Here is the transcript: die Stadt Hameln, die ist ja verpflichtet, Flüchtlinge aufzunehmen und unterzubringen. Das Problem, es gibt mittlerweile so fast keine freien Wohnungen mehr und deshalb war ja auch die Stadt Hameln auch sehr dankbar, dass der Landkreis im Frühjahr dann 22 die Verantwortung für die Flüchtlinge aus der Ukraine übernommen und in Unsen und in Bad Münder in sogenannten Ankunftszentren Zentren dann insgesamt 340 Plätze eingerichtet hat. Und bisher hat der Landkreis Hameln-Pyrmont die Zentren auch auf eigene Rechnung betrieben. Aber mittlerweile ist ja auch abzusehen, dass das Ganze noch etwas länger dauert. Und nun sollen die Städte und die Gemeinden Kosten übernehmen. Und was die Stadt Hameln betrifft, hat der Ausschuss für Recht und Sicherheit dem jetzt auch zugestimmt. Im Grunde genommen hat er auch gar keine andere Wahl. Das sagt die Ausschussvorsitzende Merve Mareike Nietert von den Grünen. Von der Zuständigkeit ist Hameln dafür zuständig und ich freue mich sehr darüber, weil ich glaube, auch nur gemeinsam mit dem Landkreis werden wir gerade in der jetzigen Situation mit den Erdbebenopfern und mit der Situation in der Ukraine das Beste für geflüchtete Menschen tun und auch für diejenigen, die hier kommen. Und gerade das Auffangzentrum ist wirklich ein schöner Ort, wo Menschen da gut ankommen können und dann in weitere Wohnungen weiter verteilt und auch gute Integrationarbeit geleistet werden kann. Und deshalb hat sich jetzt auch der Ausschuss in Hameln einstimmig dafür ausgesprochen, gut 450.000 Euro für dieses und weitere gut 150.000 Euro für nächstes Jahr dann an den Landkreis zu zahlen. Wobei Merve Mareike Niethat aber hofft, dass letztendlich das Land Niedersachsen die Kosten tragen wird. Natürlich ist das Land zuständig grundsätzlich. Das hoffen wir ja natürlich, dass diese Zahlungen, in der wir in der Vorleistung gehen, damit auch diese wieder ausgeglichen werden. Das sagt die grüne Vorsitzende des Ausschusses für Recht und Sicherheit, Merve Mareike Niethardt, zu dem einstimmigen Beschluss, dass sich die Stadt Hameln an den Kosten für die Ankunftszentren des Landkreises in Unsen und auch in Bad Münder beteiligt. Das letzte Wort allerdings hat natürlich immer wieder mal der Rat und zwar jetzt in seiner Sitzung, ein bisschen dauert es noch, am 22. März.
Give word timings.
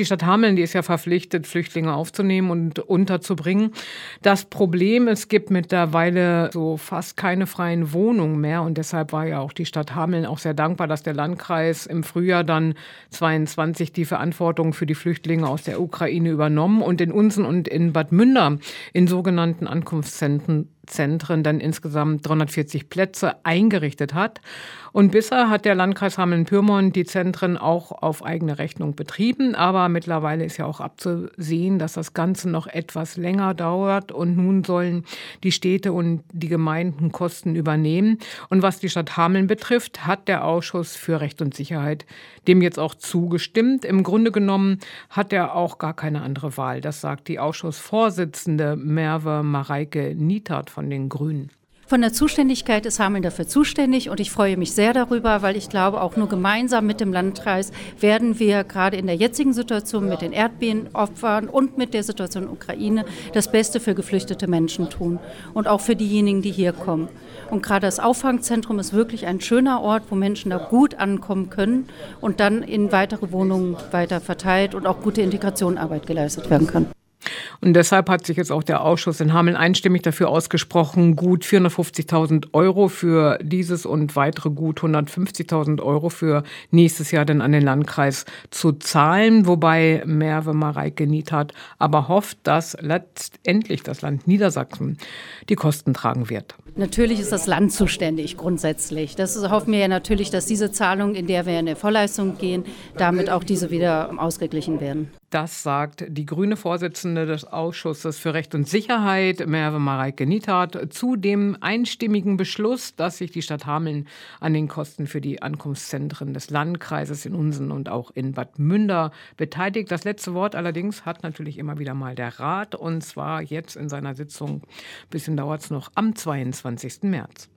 die 0.00 0.06
Stadt 0.06 0.24
Hameln, 0.24 0.56
die 0.56 0.62
ist 0.62 0.72
ja 0.72 0.82
verpflichtet, 0.82 1.46
Flüchtlinge 1.46 1.94
aufzunehmen 1.94 2.50
und 2.50 2.78
unterzubringen. 2.78 3.72
Das 4.22 4.46
Problem, 4.46 5.06
es 5.06 5.28
gibt 5.28 5.50
mittlerweile 5.50 6.50
so 6.52 6.76
fast 6.76 7.16
keine 7.16 7.46
freien 7.46 7.92
Wohnungen 7.92 8.40
mehr 8.40 8.62
und 8.62 8.78
deshalb 8.78 9.12
war 9.12 9.26
ja 9.26 9.40
auch 9.40 9.52
die 9.52 9.66
Stadt 9.66 9.94
Hameln 9.94 10.24
auch 10.26 10.38
sehr 10.38 10.54
dankbar, 10.54 10.88
dass 10.88 11.02
der 11.02 11.14
Landkreis 11.14 11.86
im 11.86 12.02
Frühjahr 12.02 12.44
dann 12.44 12.74
22 13.10 13.92
die 13.92 14.06
Verantwortung 14.06 14.72
für 14.72 14.86
die 14.86 14.94
Flüchtlinge 14.94 15.46
aus 15.46 15.64
der 15.64 15.80
Ukraine 15.80 16.30
übernommen 16.30 16.82
und 16.82 17.00
in 17.00 17.12
Unsen 17.12 17.44
und 17.44 17.68
in 17.68 17.92
Bad 17.92 18.10
Münder 18.10 18.58
in 18.94 19.06
sogenannten 19.06 19.66
Ankunftszentren 19.66 20.68
Zentren 20.90 21.42
dann 21.42 21.60
insgesamt 21.60 22.28
340 22.28 22.90
Plätze 22.90 23.44
eingerichtet 23.44 24.14
hat. 24.14 24.40
Und 24.92 25.12
bisher 25.12 25.48
hat 25.48 25.64
der 25.64 25.74
Landkreis 25.74 26.18
Hameln-Pyrmont 26.18 26.96
die 26.96 27.04
Zentren 27.04 27.56
auch 27.56 27.92
auf 28.02 28.24
eigene 28.24 28.58
Rechnung 28.58 28.96
betrieben. 28.96 29.54
Aber 29.54 29.88
mittlerweile 29.88 30.44
ist 30.44 30.56
ja 30.56 30.66
auch 30.66 30.80
abzusehen, 30.80 31.78
dass 31.78 31.92
das 31.92 32.12
Ganze 32.12 32.50
noch 32.50 32.66
etwas 32.66 33.16
länger 33.16 33.54
dauert. 33.54 34.12
Und 34.12 34.36
nun 34.36 34.64
sollen 34.64 35.04
die 35.44 35.52
Städte 35.52 35.92
und 35.92 36.22
die 36.32 36.48
Gemeinden 36.48 37.12
Kosten 37.12 37.54
übernehmen. 37.54 38.18
Und 38.48 38.62
was 38.62 38.80
die 38.80 38.88
Stadt 38.88 39.16
Hameln 39.16 39.46
betrifft, 39.46 40.06
hat 40.06 40.28
der 40.28 40.44
Ausschuss 40.44 40.96
für 40.96 41.20
Recht 41.20 41.40
und 41.40 41.54
Sicherheit 41.54 42.04
dem 42.48 42.62
jetzt 42.62 42.78
auch 42.78 42.94
zugestimmt. 42.94 43.84
Im 43.84 44.02
Grunde 44.02 44.32
genommen 44.32 44.80
hat 45.08 45.32
er 45.32 45.54
auch 45.54 45.78
gar 45.78 45.94
keine 45.94 46.22
andere 46.22 46.56
Wahl. 46.56 46.80
Das 46.80 47.00
sagt 47.00 47.28
die 47.28 47.38
Ausschussvorsitzende 47.38 48.76
Merve 48.76 49.42
Mareike 49.42 50.14
Nietert 50.16 50.70
von 50.80 50.88
den 50.88 51.10
Grünen. 51.10 51.50
Von 51.86 52.00
der 52.00 52.14
Zuständigkeit 52.14 52.86
ist 52.86 53.00
Hameln 53.00 53.22
dafür 53.22 53.46
zuständig 53.46 54.08
und 54.08 54.18
ich 54.18 54.30
freue 54.30 54.56
mich 54.56 54.72
sehr 54.72 54.94
darüber, 54.94 55.42
weil 55.42 55.58
ich 55.58 55.68
glaube, 55.68 56.00
auch 56.00 56.16
nur 56.16 56.26
gemeinsam 56.26 56.86
mit 56.86 57.00
dem 57.00 57.12
Landkreis 57.12 57.70
werden 58.00 58.38
wir 58.38 58.64
gerade 58.64 58.96
in 58.96 59.06
der 59.06 59.16
jetzigen 59.16 59.52
Situation 59.52 60.08
mit 60.08 60.22
den 60.22 60.32
Erdbebenopfern 60.32 61.48
und 61.48 61.76
mit 61.76 61.92
der 61.92 62.02
Situation 62.02 62.44
in 62.44 62.48
der 62.48 62.56
Ukraine 62.56 63.04
das 63.34 63.52
Beste 63.52 63.78
für 63.78 63.94
geflüchtete 63.94 64.48
Menschen 64.48 64.88
tun 64.88 65.18
und 65.52 65.68
auch 65.68 65.82
für 65.82 65.96
diejenigen, 65.96 66.40
die 66.40 66.52
hier 66.52 66.72
kommen. 66.72 67.08
Und 67.50 67.62
gerade 67.62 67.86
das 67.86 68.00
Auffangzentrum 68.00 68.78
ist 68.78 68.94
wirklich 68.94 69.26
ein 69.26 69.42
schöner 69.42 69.82
Ort, 69.82 70.04
wo 70.08 70.14
Menschen 70.14 70.50
da 70.50 70.56
gut 70.56 70.94
ankommen 70.94 71.50
können 71.50 71.90
und 72.22 72.40
dann 72.40 72.62
in 72.62 72.90
weitere 72.90 73.32
Wohnungen 73.32 73.76
weiter 73.90 74.22
verteilt 74.22 74.74
und 74.74 74.86
auch 74.86 75.02
gute 75.02 75.20
Integrationarbeit 75.20 76.06
geleistet 76.06 76.48
werden 76.48 76.66
kann. 76.68 76.86
Und 77.60 77.74
deshalb 77.74 78.08
hat 78.08 78.24
sich 78.24 78.36
jetzt 78.38 78.50
auch 78.50 78.62
der 78.62 78.82
Ausschuss 78.82 79.20
in 79.20 79.32
Hameln 79.32 79.56
einstimmig 79.56 80.02
dafür 80.02 80.30
ausgesprochen, 80.30 81.14
gut 81.14 81.44
450.000 81.44 82.48
Euro 82.52 82.88
für 82.88 83.38
dieses 83.42 83.84
und 83.84 84.16
weitere 84.16 84.50
gut 84.50 84.80
150.000 84.80 85.82
Euro 85.82 86.08
für 86.08 86.42
nächstes 86.70 87.10
Jahr 87.10 87.26
dann 87.26 87.42
an 87.42 87.52
den 87.52 87.62
Landkreis 87.62 88.24
zu 88.50 88.72
zahlen. 88.72 89.46
Wobei 89.46 90.02
Merve 90.06 90.54
Mareike 90.54 91.06
Niethat 91.06 91.52
aber 91.78 92.08
hofft, 92.08 92.38
dass 92.44 92.76
letztendlich 92.80 93.82
das 93.82 94.00
Land 94.00 94.26
Niedersachsen 94.26 94.96
die 95.48 95.56
Kosten 95.56 95.92
tragen 95.92 96.30
wird. 96.30 96.54
Natürlich 96.76 97.20
ist 97.20 97.32
das 97.32 97.46
Land 97.46 97.72
zuständig 97.72 98.36
grundsätzlich. 98.36 99.16
Das 99.16 99.36
hoffen 99.50 99.72
wir 99.72 99.80
ja 99.80 99.88
natürlich, 99.88 100.30
dass 100.30 100.46
diese 100.46 100.70
Zahlungen, 100.70 101.14
in 101.14 101.26
der 101.26 101.46
wir 101.46 101.58
in 101.58 101.66
der 101.66 101.76
Vorleistung 101.76 102.38
gehen, 102.38 102.64
damit 102.96 103.30
auch 103.30 103.44
diese 103.44 103.70
wieder 103.70 104.10
ausgeglichen 104.16 104.80
werden. 104.80 105.10
Das 105.30 105.62
sagt 105.62 106.04
die 106.08 106.26
grüne 106.26 106.56
Vorsitzende 106.56 107.24
des 107.24 107.44
Ausschusses 107.44 108.18
für 108.18 108.34
Recht 108.34 108.52
und 108.56 108.68
Sicherheit, 108.68 109.46
Merve 109.46 109.78
Mareike 109.78 110.26
Niethardt, 110.26 110.92
zu 110.92 111.14
dem 111.14 111.56
einstimmigen 111.60 112.36
Beschluss, 112.36 112.96
dass 112.96 113.18
sich 113.18 113.30
die 113.30 113.42
Stadt 113.42 113.64
Hameln 113.64 114.08
an 114.40 114.54
den 114.54 114.66
Kosten 114.66 115.06
für 115.06 115.20
die 115.20 115.40
Ankunftszentren 115.40 116.34
des 116.34 116.50
Landkreises 116.50 117.26
in 117.26 117.36
Unsen 117.36 117.70
und 117.70 117.88
auch 117.88 118.10
in 118.10 118.32
Bad 118.32 118.58
Münder 118.58 119.12
beteiligt. 119.36 119.92
Das 119.92 120.02
letzte 120.02 120.34
Wort 120.34 120.56
allerdings 120.56 121.06
hat 121.06 121.22
natürlich 121.22 121.58
immer 121.58 121.78
wieder 121.78 121.94
mal 121.94 122.16
der 122.16 122.40
Rat 122.40 122.74
und 122.74 123.02
zwar 123.04 123.40
jetzt 123.40 123.76
in 123.76 123.88
seiner 123.88 124.16
Sitzung, 124.16 124.62
ein 124.62 125.10
bisschen 125.10 125.36
dauert 125.36 125.60
es 125.60 125.70
noch, 125.70 125.92
am 125.94 126.16
22. 126.16 126.59
März. 127.02 127.48